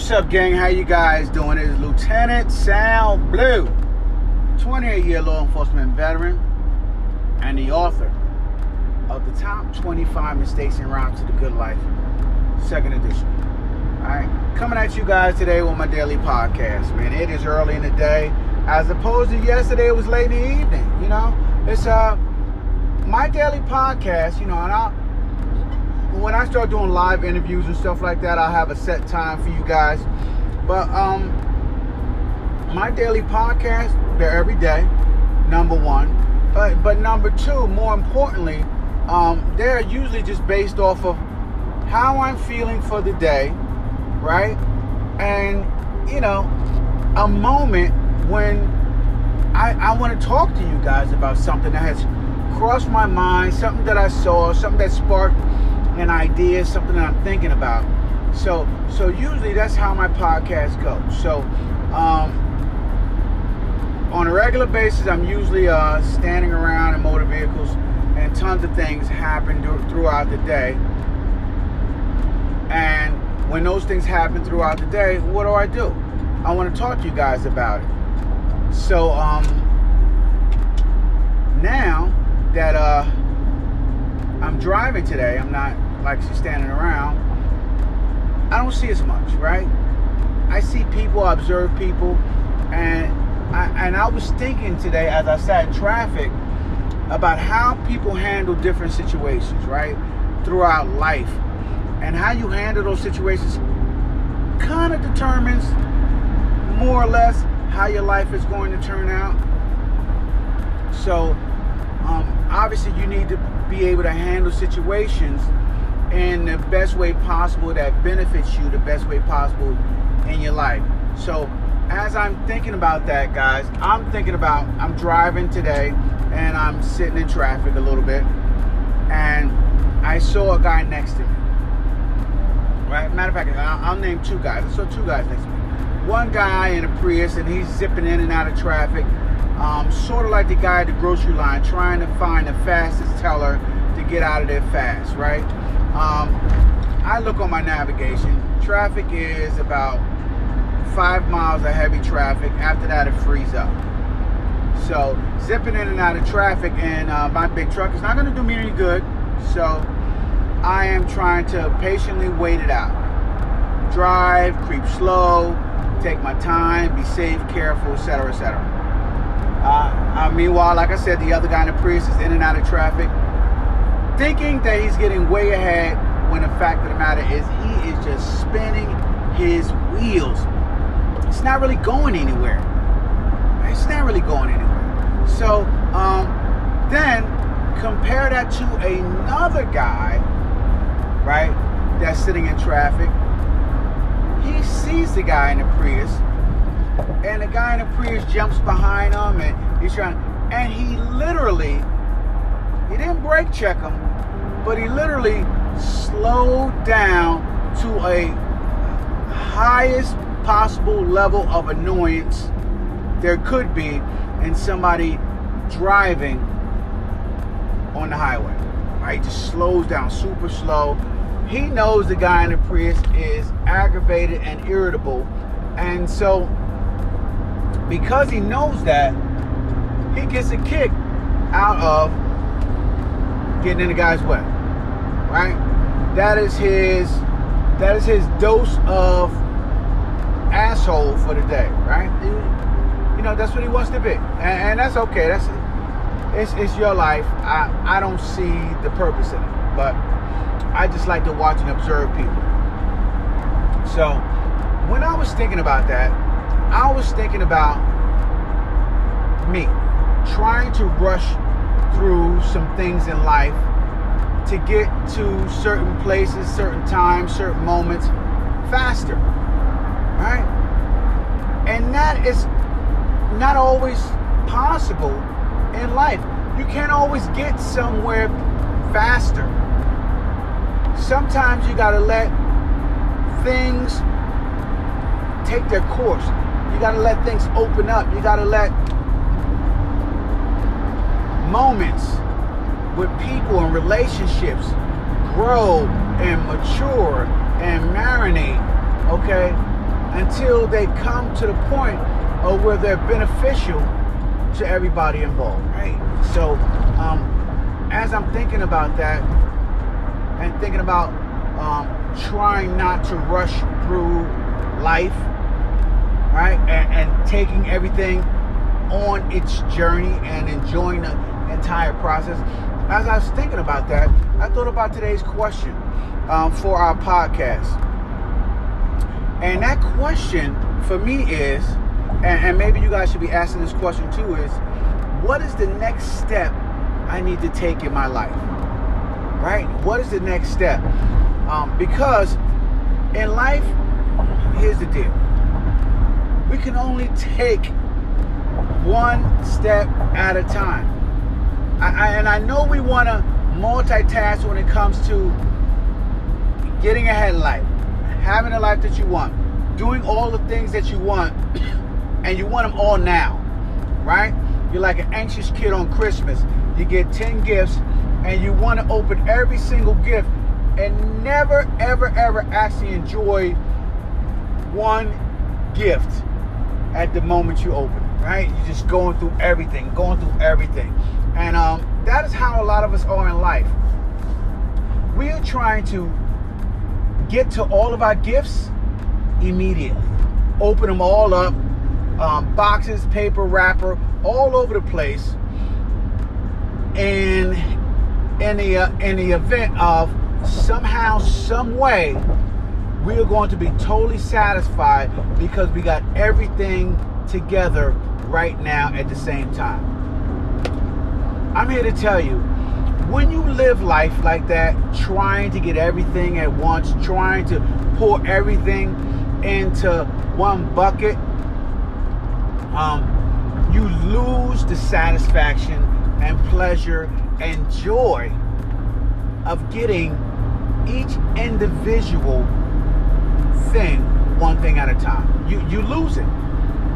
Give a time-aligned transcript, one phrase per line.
[0.00, 0.54] What's up, gang?
[0.54, 1.58] How you guys doing?
[1.58, 3.66] It is Lieutenant Sal Blue,
[4.56, 6.38] 28-year law enforcement veteran
[7.42, 8.10] and the author
[9.10, 11.78] of the top 25 mistakes and routes to the good life,
[12.66, 13.26] second edition.
[14.00, 16.96] All right, coming at you guys today with my daily podcast.
[16.96, 18.32] Man, it is early in the day,
[18.66, 19.88] as opposed to yesterday.
[19.88, 21.02] It was late in the evening.
[21.02, 22.16] You know, it's uh
[23.06, 24.40] my daily podcast.
[24.40, 24.94] You know, and I
[26.20, 29.42] when I start doing live interviews and stuff like that, I'll have a set time
[29.42, 30.00] for you guys.
[30.66, 31.28] But um,
[32.74, 34.86] my daily podcast, they're every day.
[35.48, 36.14] Number one,
[36.54, 38.62] but but number two, more importantly,
[39.08, 41.16] um, they're usually just based off of
[41.88, 43.48] how I'm feeling for the day,
[44.20, 44.56] right?
[45.18, 45.64] And
[46.08, 46.42] you know,
[47.16, 47.92] a moment
[48.28, 48.58] when
[49.54, 52.04] I, I want to talk to you guys about something that has
[52.58, 55.36] crossed my mind, something that I saw, something that sparked
[56.00, 57.84] an idea, something that I'm thinking about.
[58.34, 61.22] So, so usually that's how my podcast goes.
[61.22, 61.40] So,
[61.94, 62.46] um,
[64.12, 67.70] on a regular basis, I'm usually uh, standing around in motor vehicles,
[68.16, 70.72] and tons of things happen throughout the day.
[72.70, 75.94] And when those things happen throughout the day, what do I do?
[76.44, 78.74] I want to talk to you guys about it.
[78.74, 79.44] So, um,
[81.62, 82.12] now
[82.54, 83.02] that uh,
[84.40, 87.18] I'm driving today, I'm not like she's standing around,
[88.52, 89.66] I don't see as much, right?
[90.48, 92.16] I see people, I observe people,
[92.72, 93.12] and
[93.54, 96.30] I, and I was thinking today as I sat in traffic
[97.10, 99.96] about how people handle different situations, right?
[100.44, 101.30] Throughout life.
[102.02, 103.56] And how you handle those situations
[104.64, 105.64] kind of determines
[106.78, 109.34] more or less how your life is going to turn out.
[110.94, 111.32] So,
[112.04, 113.36] um, obviously, you need to
[113.68, 115.42] be able to handle situations
[116.12, 119.76] in the best way possible that benefits you the best way possible
[120.28, 120.82] in your life.
[121.16, 121.48] So,
[121.88, 125.88] as I'm thinking about that, guys, I'm thinking about I'm driving today
[126.32, 128.22] and I'm sitting in traffic a little bit,
[129.10, 129.50] and
[130.04, 131.26] I saw a guy next to me.
[132.88, 133.12] Right?
[133.12, 134.64] Matter of fact, I'll, name two guys.
[134.64, 136.08] I saw two guys next to me.
[136.08, 139.04] One guy in a Prius, and he's zipping in and out of traffic,
[139.60, 143.20] um, sort of like the guy at the grocery line, trying to find the fastest
[143.20, 143.60] teller
[143.96, 145.44] to get out of there fast, right?
[146.00, 146.34] Um,
[147.04, 148.42] I look on my navigation.
[148.62, 149.98] Traffic is about
[150.94, 152.50] five miles of heavy traffic.
[152.52, 153.68] After that, it frees up.
[154.88, 158.24] So zipping in and out of traffic and uh, my big truck is not going
[158.24, 159.02] to do me any good.
[159.52, 159.62] So
[160.62, 163.92] I am trying to patiently wait it out.
[163.92, 165.52] Drive, creep slow,
[166.02, 168.56] take my time, be safe, careful, etc., etc.
[169.62, 172.42] Uh, uh, meanwhile, like I said, the other guy in the Prius is in and
[172.42, 173.10] out of traffic
[174.20, 175.96] thinking that he's getting way ahead
[176.30, 178.86] when the fact of the matter is he is just spinning
[179.34, 180.38] his wheels.
[181.26, 182.58] It's not really going anywhere.
[183.64, 185.26] It's not really going anywhere.
[185.26, 185.62] So
[185.94, 186.26] um,
[186.90, 187.22] then
[187.80, 190.18] compare that to another guy,
[191.24, 191.48] right,
[191.98, 193.08] that's sitting in traffic.
[194.44, 196.10] He sees the guy in the Prius,
[197.24, 200.14] and the guy in the Prius jumps behind him, and he's trying,
[200.52, 201.80] and he literally,
[202.90, 204.09] he didn't brake check him
[204.64, 205.44] but he literally
[205.78, 207.42] slowed down
[207.80, 208.26] to a
[209.32, 212.50] highest possible level of annoyance
[213.20, 214.00] there could be
[214.42, 215.18] in somebody
[215.70, 216.38] driving
[217.94, 218.54] on the highway.
[219.00, 219.22] Right?
[219.22, 220.94] Just slows down super slow.
[221.48, 225.26] He knows the guy in the Prius is aggravated and irritable.
[225.76, 226.46] And so,
[227.88, 229.12] because he knows that,
[230.16, 230.90] he gets a kick
[231.52, 232.10] out of
[233.64, 234.42] getting in the guy's way.
[235.30, 235.54] Right?
[236.16, 237.08] That is his
[237.78, 239.32] that is his dose of
[240.52, 242.10] asshole for the day, right?
[243.16, 244.10] You know, that's what he wants to be.
[244.10, 245.28] And, and that's okay.
[245.28, 245.46] That's
[246.34, 247.26] it's, it's your life.
[247.42, 248.52] I, I don't see
[248.82, 249.76] the purpose in it.
[249.76, 249.94] But
[250.74, 252.34] I just like to watch and observe people.
[253.94, 254.14] So
[254.90, 256.10] when I was thinking about that,
[256.72, 257.78] I was thinking about
[259.48, 259.64] me
[260.34, 261.26] trying to rush
[261.96, 263.54] through some things in life
[264.50, 268.08] to get to certain places, certain times, certain moments
[268.68, 269.14] faster.
[269.14, 270.44] Right?
[271.68, 272.46] And that is
[273.38, 274.00] not always
[274.48, 275.14] possible
[275.80, 276.20] in life.
[276.58, 278.28] You can't always get somewhere
[278.92, 279.46] faster.
[281.00, 282.28] Sometimes you got to let
[283.44, 284.00] things
[285.48, 286.24] take their course.
[286.74, 288.12] You got to let things open up.
[288.12, 288.70] You got to let
[291.52, 292.19] moments
[293.00, 294.68] with people and relationships
[295.34, 295.86] grow
[296.20, 297.24] and mature
[297.60, 298.60] and marinate,
[299.10, 299.52] okay?
[300.12, 301.98] until they come to the point
[302.44, 303.78] of where they're beneficial
[304.58, 305.96] to everybody involved, right?
[306.34, 306.54] So,
[306.98, 309.22] um, as I'm thinking about that
[310.40, 311.10] and thinking about
[311.60, 311.86] um,
[312.28, 313.56] trying not to rush
[313.86, 314.22] through
[314.82, 315.14] life,
[316.32, 318.20] right, and, and taking everything
[318.90, 321.12] on its journey and enjoying the
[321.52, 322.38] entire process.
[322.90, 324.08] As I was thinking about that,
[324.40, 325.70] I thought about today's question
[326.28, 327.80] um, for our podcast.
[329.40, 331.64] And that question for me is,
[332.24, 334.50] and, and maybe you guys should be asking this question too, is
[335.22, 336.52] what is the next step
[337.08, 338.34] I need to take in my life?
[339.40, 339.68] Right?
[339.84, 340.82] What is the next step?
[341.48, 342.34] Um, because
[343.14, 343.64] in life,
[344.56, 345.14] here's the deal
[346.50, 347.66] we can only take
[348.82, 349.86] one step
[350.16, 350.99] at a time.
[351.80, 353.24] I, I, and I know we want to
[353.56, 355.30] multitask when it comes to
[356.82, 357.64] getting ahead in life,
[358.22, 359.34] having a life that you want,
[359.78, 361.32] doing all the things that you want,
[362.24, 363.38] and you want them all now,
[364.04, 364.34] right?
[364.72, 366.42] You're like an anxious kid on Christmas.
[366.76, 367.76] You get 10 gifts
[368.24, 370.28] and you want to open every single gift
[370.78, 373.52] and never, ever, ever actually enjoy
[374.72, 375.08] one
[375.74, 376.22] gift
[376.94, 378.48] at the moment you open, it, right?
[378.48, 380.94] You're just going through everything, going through everything.
[381.36, 383.66] And um, that is how a lot of us are in life.
[385.16, 386.10] We are trying to
[387.28, 388.70] get to all of our gifts
[389.40, 390.02] immediately,
[390.60, 391.54] open them all up,
[392.20, 395.34] um, boxes, paper, wrapper, all over the place.
[396.94, 397.54] And
[398.42, 400.10] in the uh, in the event of
[400.44, 402.14] somehow, some way,
[403.04, 406.98] we are going to be totally satisfied because we got everything
[407.28, 407.90] together
[408.26, 409.99] right now at the same time.
[411.54, 412.38] I'm here to tell you
[413.10, 417.60] when you live life like that, trying to get everything at once, trying to
[417.96, 418.90] pour everything
[419.42, 420.04] into
[420.36, 421.16] one bucket,
[422.74, 423.02] um,
[423.72, 425.82] you lose the satisfaction
[426.22, 427.10] and pleasure
[427.40, 428.30] and joy
[429.44, 430.12] of getting
[430.86, 432.46] each individual
[433.72, 434.00] thing
[434.38, 435.48] one thing at a time.
[435.48, 436.26] You you lose it.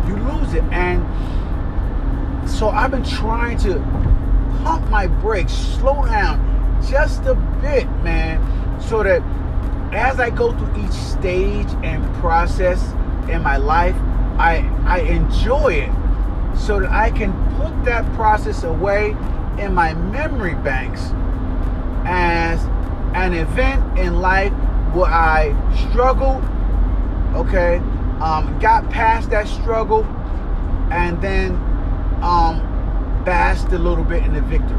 [0.08, 0.64] You lose it.
[0.72, 1.04] And
[2.48, 3.78] so I've been trying to
[4.64, 6.40] pump my brakes, slow down
[6.90, 8.40] just a bit, man,
[8.80, 9.22] so that
[9.92, 12.92] as I go through each stage and process
[13.28, 13.94] in my life,
[14.38, 15.92] I I enjoy it
[16.56, 19.10] so that I can put that process away
[19.58, 21.10] in my memory banks
[22.06, 22.62] as
[23.14, 24.52] an event in life
[24.94, 25.54] where I
[25.88, 26.42] struggled,
[27.36, 27.76] okay,
[28.20, 30.04] um, got past that struggle,
[30.90, 31.52] and then
[32.22, 32.73] um,
[33.24, 34.76] basked a little bit in the victory.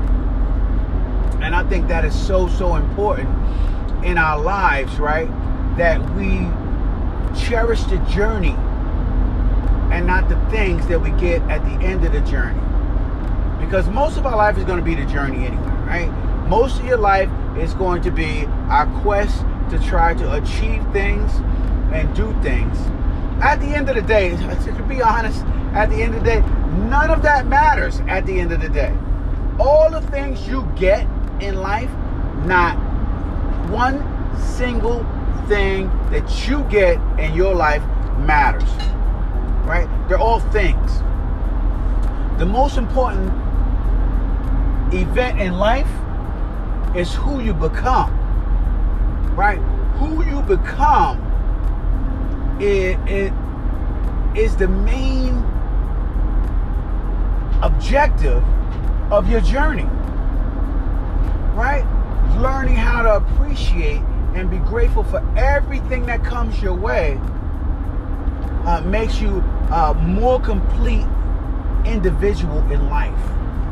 [1.44, 3.30] And I think that is so, so important
[4.06, 5.28] in our lives, right?
[5.78, 6.48] That we
[7.40, 8.56] cherish the journey
[9.92, 12.60] and not the things that we get at the end of the journey.
[13.64, 16.48] Because most of our life is going to be the journey anyway, right?
[16.48, 19.40] Most of your life is going to be our quest
[19.72, 21.32] to try to achieve things
[21.94, 22.78] and do things.
[23.42, 24.30] At the end of the day,
[24.66, 25.44] to be honest,
[25.74, 26.44] at the end of the day,
[26.75, 28.95] none of that matters at the end of the day.
[29.60, 31.07] All the things you get
[31.39, 31.89] in life,
[32.45, 32.75] not
[33.69, 34.03] one
[34.38, 35.05] single
[35.48, 37.82] thing that you get in your life
[38.20, 38.70] matters.
[39.65, 39.88] Right?
[40.08, 41.01] They're all things.
[42.38, 43.32] The most important
[44.94, 45.89] event in life
[46.96, 48.12] is who you become.
[49.36, 49.60] Right?
[49.98, 51.22] Who you become
[52.60, 55.25] is the main
[57.62, 58.44] objective
[59.12, 59.88] of your journey.
[61.54, 61.86] Right?
[62.38, 64.02] Learning how to appreciate
[64.34, 67.20] and be grateful for everything that comes your way
[68.66, 69.38] uh, makes you
[69.72, 71.06] a more complete
[71.86, 73.14] individual in life.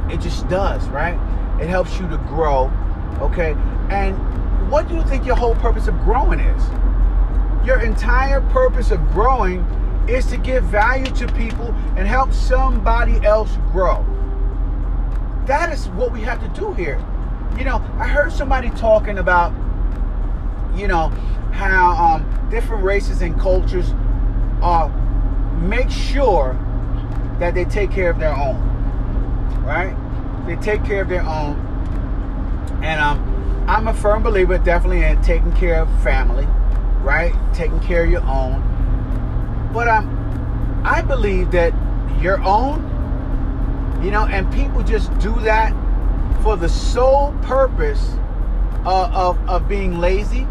[0.09, 1.15] It just does, right?
[1.61, 2.71] It helps you to grow,
[3.19, 3.55] okay?
[3.89, 4.15] And
[4.71, 6.63] what do you think your whole purpose of growing is?
[7.65, 9.65] Your entire purpose of growing
[10.07, 14.05] is to give value to people and help somebody else grow.
[15.45, 17.03] That is what we have to do here.
[17.57, 19.53] You know, I heard somebody talking about,
[20.75, 21.09] you know,
[21.51, 23.93] how um, different races and cultures
[24.61, 24.87] uh,
[25.61, 26.57] make sure
[27.39, 28.55] that they take care of their own,
[29.63, 29.95] right?
[30.47, 31.55] They take care of their own,
[32.83, 36.45] and um, I'm a firm believer, definitely, in taking care of family,
[37.01, 37.33] right?
[37.53, 38.61] Taking care of your own.
[39.73, 41.73] But um, I believe that
[42.21, 42.81] your own,
[44.03, 45.73] you know, and people just do that
[46.43, 48.13] for the sole purpose
[48.85, 50.45] of, of, of being lazy,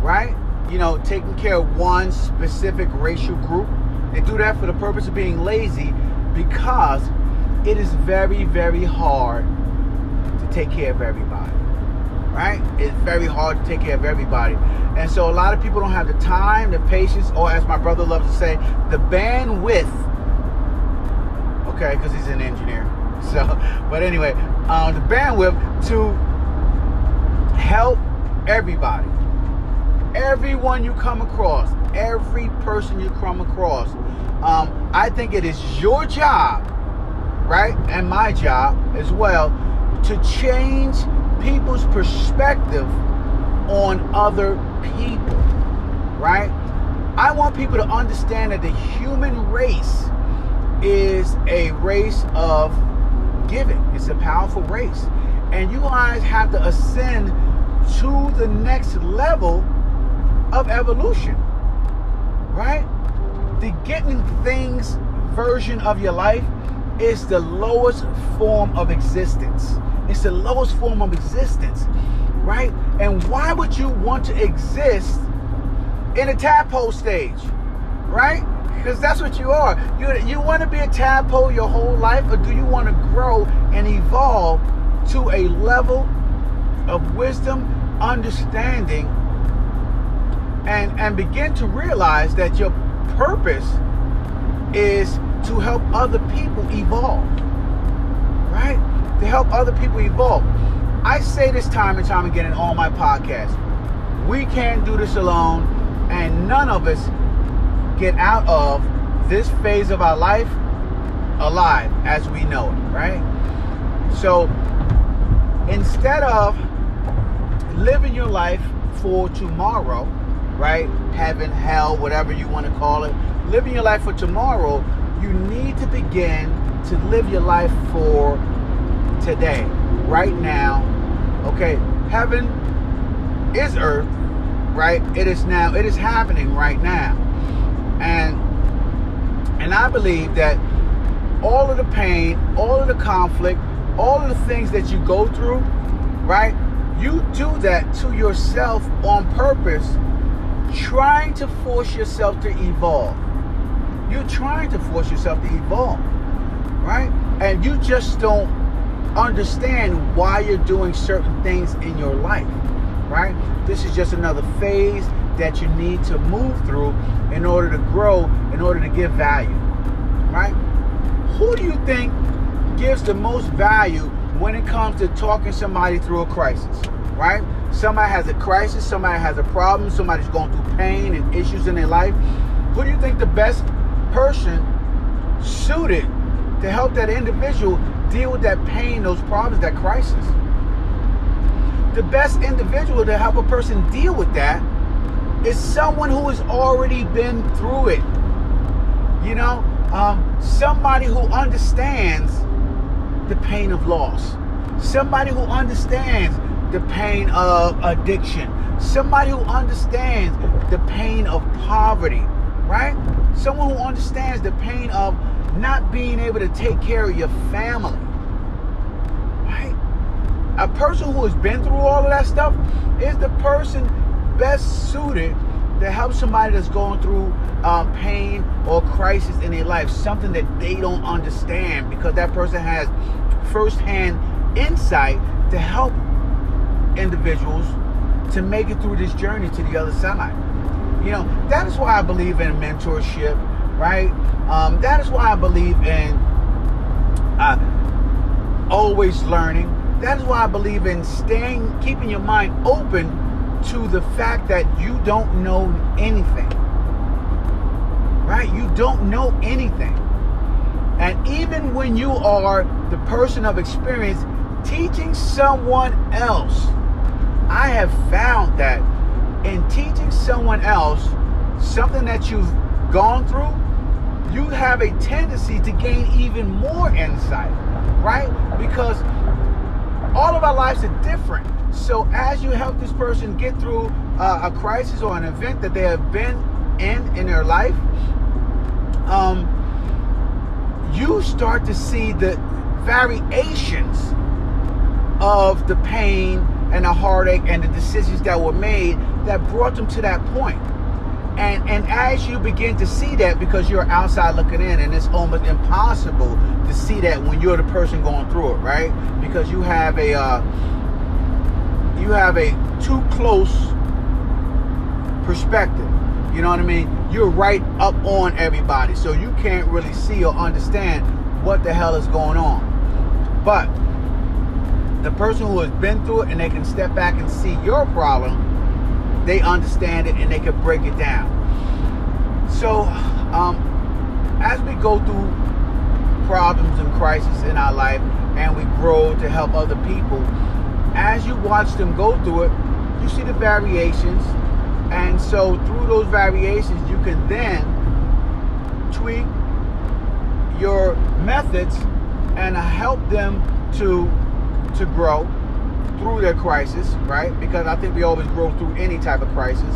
[0.00, 0.34] right?
[0.70, 3.68] you know, taking care of one specific racial group.
[4.12, 5.92] They do that for the purpose of being lazy
[6.34, 7.02] because
[7.66, 9.44] it is very, very hard
[10.40, 11.52] to take care of everybody.
[12.36, 12.60] Right?
[12.78, 14.56] It's very hard to take care of everybody.
[14.98, 17.78] And so a lot of people don't have the time, the patience, or as my
[17.78, 18.56] brother loves to say,
[18.90, 19.90] the bandwidth.
[21.74, 22.84] Okay, because he's an engineer.
[23.32, 23.44] So,
[23.90, 24.32] but anyway,
[24.68, 26.12] um, the bandwidth to
[27.56, 27.98] help
[28.46, 29.08] everybody.
[30.14, 33.88] Everyone you come across, every person you come across.
[34.44, 36.62] Um, I think it is your job,
[37.48, 39.48] right, and my job as well,
[40.04, 40.96] to change
[41.42, 42.86] people's perspective
[43.68, 45.36] on other people,
[46.18, 46.50] right?
[47.16, 50.04] I want people to understand that the human race
[50.82, 52.70] is a race of
[53.48, 53.78] giving.
[53.94, 55.06] It's a powerful race.
[55.52, 57.28] And you guys have to ascend
[58.00, 59.64] to the next level
[60.52, 61.36] of evolution,
[62.52, 62.84] right?
[63.60, 64.98] The getting things
[65.34, 66.44] version of your life
[67.00, 68.04] is the lowest
[68.38, 69.76] form of existence.
[70.08, 71.84] It's the lowest form of existence,
[72.44, 72.70] right?
[73.00, 75.20] And why would you want to exist
[76.16, 77.38] in a tadpole stage,
[78.06, 78.44] right?
[78.76, 79.76] Because that's what you are.
[79.98, 82.92] You, you want to be a tadpole your whole life, or do you want to
[83.10, 83.44] grow
[83.74, 84.60] and evolve
[85.10, 86.08] to a level
[86.88, 87.64] of wisdom,
[88.00, 89.06] understanding,
[90.66, 92.70] and, and begin to realize that your
[93.16, 93.66] purpose
[94.74, 95.14] is
[95.46, 97.24] to help other people evolve,
[98.50, 98.78] right?
[99.20, 100.44] To help other people evolve.
[101.04, 103.56] I say this time and time again in all my podcasts.
[104.26, 105.62] We can't do this alone,
[106.10, 107.08] and none of us
[107.98, 108.82] get out of
[109.28, 110.48] this phase of our life
[111.38, 113.22] alive as we know it, right?
[114.20, 114.44] So
[115.68, 116.56] instead of
[117.76, 118.62] living your life
[118.96, 120.04] for tomorrow,
[120.56, 120.88] right?
[121.14, 123.14] Heaven, hell, whatever you want to call it,
[123.48, 124.84] living your life for tomorrow,
[125.20, 126.50] you need to begin
[126.88, 128.36] to live your life for
[129.26, 129.64] today,
[130.06, 130.84] right now.
[131.52, 131.74] Okay,
[132.10, 132.46] heaven
[133.56, 134.06] is earth,
[134.72, 135.02] right?
[135.16, 137.16] It is now, it is happening right now.
[138.00, 138.40] And
[139.60, 140.56] and I believe that
[141.42, 143.60] all of the pain, all of the conflict,
[143.98, 145.58] all of the things that you go through,
[146.24, 146.54] right?
[147.00, 149.96] You do that to yourself on purpose,
[150.84, 153.16] trying to force yourself to evolve.
[154.08, 155.98] You're trying to force yourself to evolve,
[156.84, 157.10] right?
[157.40, 158.65] And you just don't
[159.16, 162.46] understand why you're doing certain things in your life,
[163.08, 163.34] right?
[163.66, 165.06] This is just another phase
[165.38, 166.90] that you need to move through
[167.32, 169.48] in order to grow, in order to give value,
[170.30, 170.52] right?
[171.38, 172.12] Who do you think
[172.76, 174.02] gives the most value
[174.38, 177.42] when it comes to talking somebody through a crisis, right?
[177.72, 181.74] Somebody has a crisis, somebody has a problem, somebody's going through pain and issues in
[181.74, 182.14] their life.
[182.74, 183.64] Who do you think the best
[184.12, 184.64] person
[185.42, 186.02] suited
[186.60, 187.78] to help that individual
[188.10, 190.26] deal with that pain, those problems, that crisis?
[191.94, 194.62] The best individual to help a person deal with that
[195.46, 198.02] is someone who has already been through it.
[199.24, 202.32] You know, um, somebody who understands
[203.28, 204.36] the pain of loss,
[204.78, 206.36] somebody who understands
[206.72, 210.36] the pain of addiction, somebody who understands
[210.70, 212.22] the pain of poverty,
[212.66, 212.94] right?
[213.36, 215.16] Someone who understands the pain of
[215.60, 217.98] not being able to take care of your family,
[219.44, 219.74] right?
[220.58, 222.54] A person who has been through all of that stuff
[223.00, 223.84] is the person
[224.38, 225.34] best suited
[225.80, 227.32] to help somebody that's going through
[227.62, 232.60] um, pain or crisis in their life, something that they don't understand because that person
[232.60, 232.88] has
[233.52, 234.18] firsthand
[234.58, 235.16] insight
[235.50, 235.92] to help
[236.98, 237.66] individuals
[238.32, 240.34] to make it through this journey to the other side.
[241.04, 243.36] You know, that is why I believe in mentorship,
[243.76, 244.10] right?
[244.50, 246.12] Um, that is why I believe in
[247.38, 249.72] uh, always learning.
[250.00, 253.08] That is why I believe in staying, keeping your mind open
[253.64, 255.64] to the fact that you don't know
[255.98, 256.48] anything.
[258.26, 258.48] Right?
[258.52, 259.94] You don't know anything.
[260.98, 264.24] And even when you are the person of experience
[264.68, 266.66] teaching someone else,
[267.48, 268.80] I have found that
[269.46, 271.08] in teaching someone else
[271.60, 272.50] something that you've
[272.90, 273.52] gone through,
[274.36, 277.50] you have a tendency to gain even more insight,
[278.04, 278.28] right?
[278.58, 279.00] Because
[280.14, 281.46] all of our lives are different.
[281.74, 283.86] So as you help this person get through
[284.18, 286.36] uh, a crisis or an event that they have been
[286.78, 287.74] in in their life,
[289.06, 289.48] um,
[290.92, 292.36] you start to see the
[292.84, 294.12] variations
[295.18, 296.40] of the pain
[296.74, 300.60] and the heartache and the decisions that were made that brought them to that point.
[301.36, 305.08] And and as you begin to see that, because you're outside looking in, and it's
[305.08, 306.34] almost impossible
[306.66, 308.90] to see that when you're the person going through it, right?
[309.20, 310.42] Because you have a uh,
[312.00, 312.50] you have a
[312.82, 313.52] too close
[315.26, 315.90] perspective.
[316.34, 316.88] You know what I mean?
[317.10, 321.04] You're right up on everybody, so you can't really see or understand
[321.44, 322.62] what the hell is going on.
[323.44, 323.66] But
[325.02, 327.86] the person who has been through it and they can step back and see your
[327.86, 328.55] problem,
[329.26, 331.28] they understand it and they can break it down.
[332.48, 332.82] So,
[333.34, 333.56] um,
[334.40, 338.00] as we go through problems and crises in our life
[338.36, 340.22] and we grow to help other people,
[340.94, 342.52] as you watch them go through it,
[343.02, 344.24] you see the variations.
[344.92, 347.64] And so, through those variations, you can then
[348.92, 349.26] tweak
[350.60, 351.76] your methods
[352.36, 353.42] and help them
[353.72, 354.08] to
[354.78, 355.26] to grow
[355.98, 357.38] through their crisis, right?
[357.40, 359.74] Because I think we always grow through any type of crisis.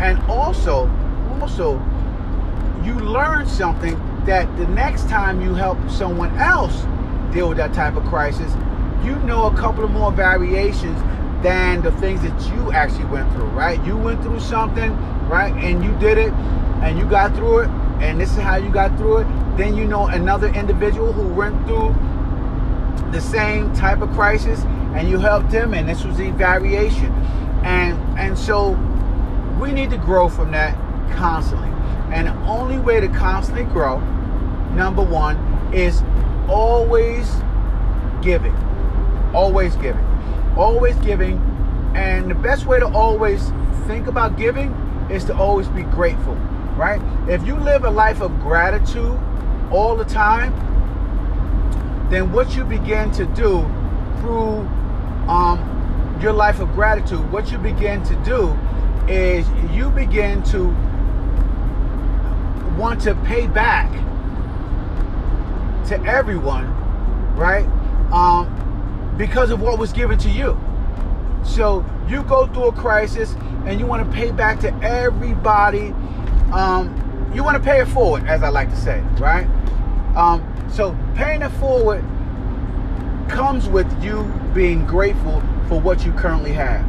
[0.00, 0.90] And also,
[1.40, 1.74] also,
[2.84, 6.84] you learn something that the next time you help someone else
[7.32, 8.52] deal with that type of crisis,
[9.04, 10.98] you know a couple of more variations
[11.42, 13.82] than the things that you actually went through, right?
[13.84, 14.90] You went through something,
[15.28, 15.52] right?
[15.54, 16.32] And you did it
[16.82, 17.68] and you got through it,
[18.00, 19.56] and this is how you got through it.
[19.56, 21.94] Then you know another individual who went through
[23.10, 24.60] the same type of crisis
[24.98, 27.12] and you helped him and this was the variation
[27.62, 28.70] and and so
[29.60, 30.74] we need to grow from that
[31.16, 31.68] constantly.
[32.12, 34.00] And the only way to constantly grow
[34.74, 35.36] number one
[35.72, 36.02] is
[36.48, 37.30] always
[38.22, 38.54] giving.
[39.34, 40.04] Always giving.
[40.56, 41.38] Always giving.
[41.94, 43.50] And the best way to always
[43.86, 44.72] think about giving
[45.10, 46.34] is to always be grateful
[46.78, 47.02] right?
[47.28, 49.18] If you live a life of gratitude
[49.72, 50.52] all the time
[52.08, 53.62] then what you begin to do
[54.20, 54.68] through
[55.28, 58.56] um, your life of gratitude, what you begin to do
[59.08, 60.68] is you begin to
[62.78, 63.90] want to pay back
[65.88, 66.66] to everyone,
[67.34, 67.66] right?
[68.12, 70.58] Um, because of what was given to you.
[71.44, 73.34] So you go through a crisis
[73.66, 75.88] and you want to pay back to everybody.
[76.52, 76.94] Um,
[77.34, 79.46] you want to pay it forward, as I like to say, right?
[80.16, 82.04] Um, so paying it forward
[83.28, 86.84] comes with you being grateful for what you currently have.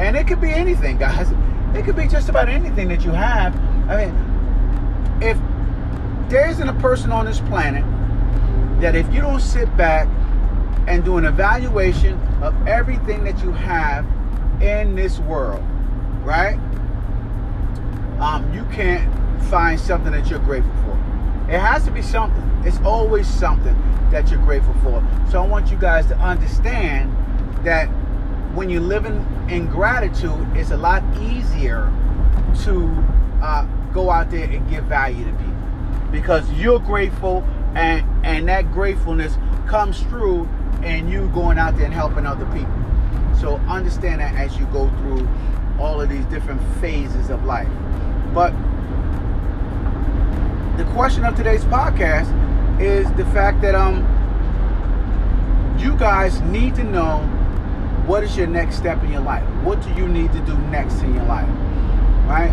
[0.00, 1.28] And it could be anything, guys.
[1.74, 3.54] It could be just about anything that you have.
[3.88, 5.38] I mean, if
[6.30, 7.84] there isn't a person on this planet
[8.80, 10.08] that if you don't sit back
[10.86, 14.04] and do an evaluation of everything that you have
[14.60, 15.62] in this world,
[16.22, 16.58] right?
[18.20, 19.10] Um, you can't
[19.44, 20.92] find something that you're grateful for.
[21.50, 22.42] It has to be something.
[22.64, 23.76] It's always something
[24.10, 25.06] that you're grateful for.
[25.30, 27.14] So I want you guys to understand
[27.64, 27.86] that
[28.54, 31.92] when you're living in gratitude, it's a lot easier
[32.64, 32.86] to
[33.42, 35.54] uh, go out there and give value to people
[36.12, 37.42] because you're grateful
[37.74, 40.48] and and that gratefulness comes through
[40.82, 42.72] and you going out there and helping other people.
[43.40, 45.28] So understand that as you go through
[45.78, 47.68] all of these different phases of life.
[48.32, 48.52] But
[50.76, 52.30] the question of today's podcast
[52.80, 54.02] is the fact that um
[55.78, 57.18] you guys need to know
[58.06, 59.44] what is your next step in your life.
[59.62, 61.48] What do you need to do next in your life?
[62.26, 62.52] Right?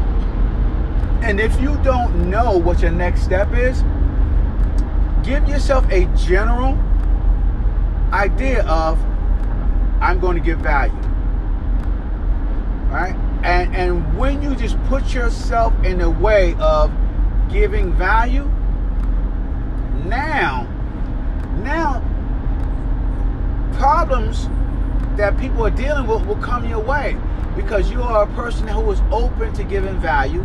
[1.22, 3.84] And if you don't know what your next step is,
[5.24, 6.78] give yourself a general
[8.12, 9.00] idea of
[10.02, 10.94] I'm going to give value.
[12.90, 13.16] Right?
[13.44, 16.92] And and when you just put yourself in the way of
[17.50, 18.50] giving value,
[20.06, 20.68] now,
[21.64, 22.02] now,
[23.78, 24.48] problems
[25.18, 27.16] that people are dealing with will come your way
[27.56, 30.42] because you are a person who is open to giving value,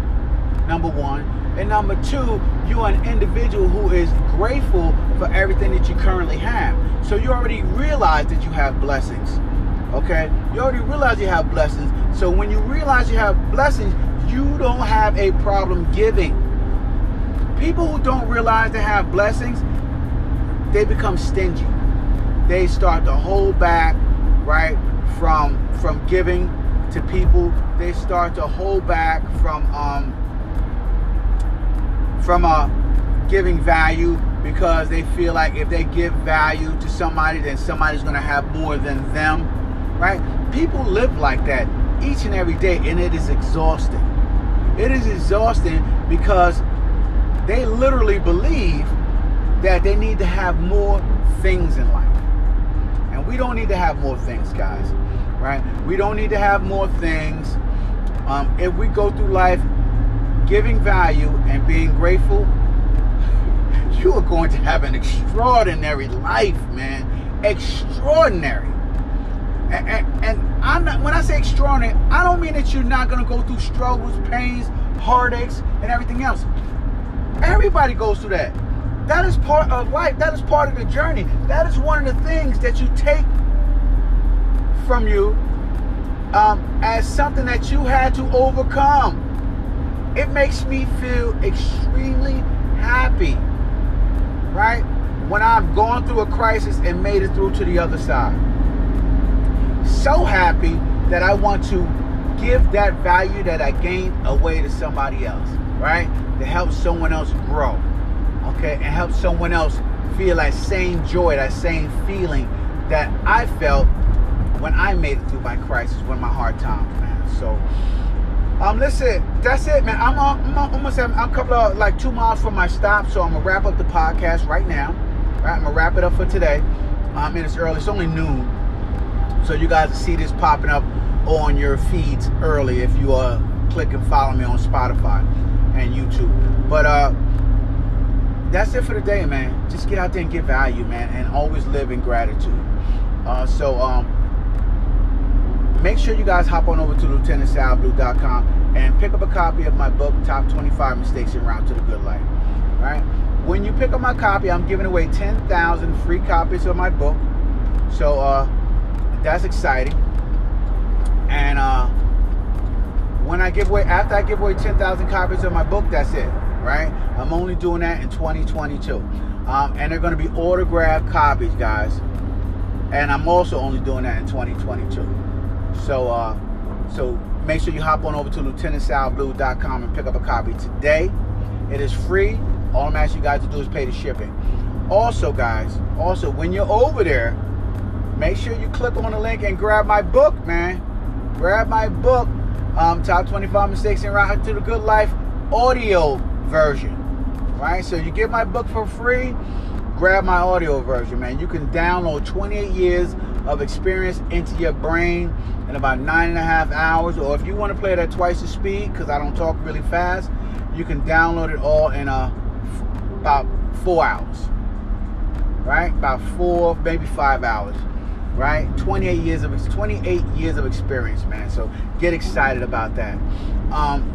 [0.66, 1.22] number one.
[1.56, 6.36] And number two, you are an individual who is grateful for everything that you currently
[6.38, 6.76] have.
[7.06, 9.38] So you already realize that you have blessings.
[9.94, 10.30] Okay?
[10.52, 11.90] You already realize you have blessings.
[12.18, 13.94] So when you realize you have blessings,
[14.30, 16.45] you don't have a problem giving.
[17.58, 19.62] People who don't realize they have blessings,
[20.72, 21.66] they become stingy.
[22.48, 23.96] They start to hold back,
[24.44, 24.76] right,
[25.18, 26.48] from from giving
[26.92, 27.52] to people.
[27.78, 30.12] They start to hold back from um,
[32.22, 32.68] from uh,
[33.28, 38.12] giving value because they feel like if they give value to somebody, then somebody's to
[38.12, 39.48] have more than them,
[39.98, 40.20] right?
[40.52, 41.66] People live like that
[42.02, 44.00] each and every day, and it is exhausting.
[44.78, 46.60] It is exhausting because
[47.46, 48.86] they literally believe
[49.62, 51.00] that they need to have more
[51.40, 52.16] things in life.
[53.12, 54.90] And we don't need to have more things, guys.
[55.40, 55.62] Right?
[55.86, 57.54] We don't need to have more things.
[58.26, 59.60] Um, if we go through life
[60.48, 62.40] giving value and being grateful,
[63.92, 67.44] you are going to have an extraordinary life, man.
[67.44, 68.66] Extraordinary.
[69.70, 73.08] And, and, and I'm not, when I say extraordinary, I don't mean that you're not
[73.08, 74.66] going to go through struggles, pains,
[75.00, 76.44] heartaches, and everything else.
[77.42, 78.54] Everybody goes through that.
[79.06, 80.18] That is part of life.
[80.18, 81.24] That is part of the journey.
[81.46, 83.24] That is one of the things that you take
[84.86, 85.28] from you
[86.32, 89.22] um, as something that you had to overcome.
[90.16, 92.34] It makes me feel extremely
[92.80, 93.34] happy,
[94.54, 94.82] right?
[95.28, 98.34] When I've gone through a crisis and made it through to the other side.
[99.86, 100.74] So happy
[101.10, 101.82] that I want to
[102.40, 106.06] give that value that I gained away to somebody else, right?
[106.38, 107.80] To help someone else grow,
[108.44, 108.74] okay?
[108.74, 109.78] And help someone else
[110.16, 112.48] feel that same joy, that same feeling
[112.88, 113.86] that I felt
[114.60, 117.36] when I made it through my crisis, when my hard times, man.
[117.38, 117.50] So,
[118.64, 120.00] um, listen, that's it, man.
[120.00, 123.32] I'm, I'm almost I'm a couple of like two miles from my stop, so I'm
[123.32, 124.92] gonna wrap up the podcast right now.
[125.42, 126.62] Right, I'm gonna wrap it up for today.
[127.14, 127.76] I um, and it's early.
[127.78, 128.48] It's only noon,
[129.46, 130.84] so you guys see this popping up
[131.26, 135.26] on your feeds early if you uh click and follow me on Spotify
[135.78, 136.68] and YouTube.
[136.68, 137.12] But uh
[138.50, 139.68] that's it for the day, man.
[139.70, 142.54] Just get out there and get value, man, and always live in gratitude.
[143.26, 144.06] Uh, so um,
[145.82, 149.74] make sure you guys hop on over to lieutenantsalblue.com and pick up a copy of
[149.74, 152.22] my book, Top 25 Mistakes en Route to the Good Life.
[152.80, 153.02] Right?
[153.46, 157.16] When you pick up my copy, I'm giving away 10,000 free copies of my book.
[157.92, 158.48] So uh,
[159.22, 159.94] that's exciting.
[161.28, 161.88] And uh,
[163.26, 166.26] when I give away, after I give away 10,000 copies of my book, that's it,
[166.62, 166.88] right?
[167.18, 168.96] I'm only doing that in 2022.
[168.96, 171.98] Um, and they're going to be autographed copies, guys.
[172.92, 174.94] And I'm also only doing that in 2022.
[175.84, 176.38] So, uh,
[176.94, 181.10] so make sure you hop on over to lieutenantsalblue.com and pick up a copy today.
[181.72, 182.38] It is free.
[182.72, 184.32] All I'm asking you guys to do is pay the shipping.
[184.88, 187.32] Also, guys, also when you're over there,
[188.16, 190.80] make sure you click on the link and grab my book, man.
[191.38, 192.28] Grab my book,
[192.78, 195.12] um, Top 25 Mistakes en Route to the Good Life
[195.52, 196.16] audio
[196.46, 196.94] version.
[197.58, 197.84] Right?
[197.84, 199.34] So you get my book for free
[199.96, 201.38] grab my audio version, man.
[201.38, 203.16] You can download 28 years
[203.46, 205.34] of experience into your brain
[205.68, 207.16] in about nine and a half hours.
[207.16, 209.56] Or if you want to play it at twice the speed, because I don't talk
[209.64, 210.30] really fast,
[210.74, 212.30] you can download it all in uh,
[213.20, 213.46] about
[213.82, 214.48] four hours.
[215.64, 215.88] Right?
[215.88, 217.76] About four, maybe five hours.
[218.36, 218.68] Right?
[218.76, 221.50] 28 years of 28 years of experience, man.
[221.50, 223.14] So get excited about that.
[223.72, 224.12] Um,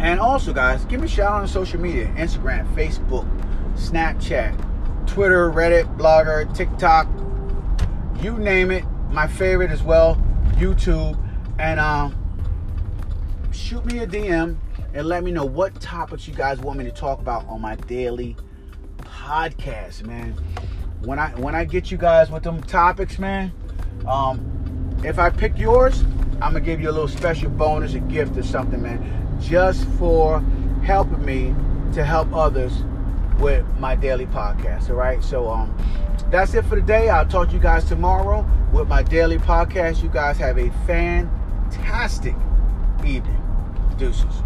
[0.00, 3.28] and also, guys, give me a shout out on social media: Instagram, Facebook,
[3.74, 7.06] Snapchat, Twitter, Reddit, Blogger, TikTok,
[8.22, 8.84] you name it.
[9.10, 10.16] My favorite as well,
[10.52, 11.18] YouTube.
[11.58, 12.16] And um,
[13.52, 14.56] shoot me a DM
[14.94, 17.76] and let me know what topics you guys want me to talk about on my
[17.76, 18.36] daily
[18.98, 20.34] podcast, man.
[21.02, 23.52] When I when I get you guys with them topics, man,
[24.06, 26.02] um, if I pick yours,
[26.42, 30.40] I'm gonna give you a little special bonus, a gift or something, man, just for
[30.84, 31.54] helping me
[31.92, 32.72] to help others
[33.38, 34.90] with my daily podcast.
[34.90, 35.22] All right.
[35.24, 35.74] So um
[36.30, 37.08] that's it for today.
[37.08, 40.02] I'll talk to you guys tomorrow with my daily podcast.
[40.02, 42.34] You guys have a fantastic
[43.04, 43.42] evening.
[43.98, 44.42] Deuces.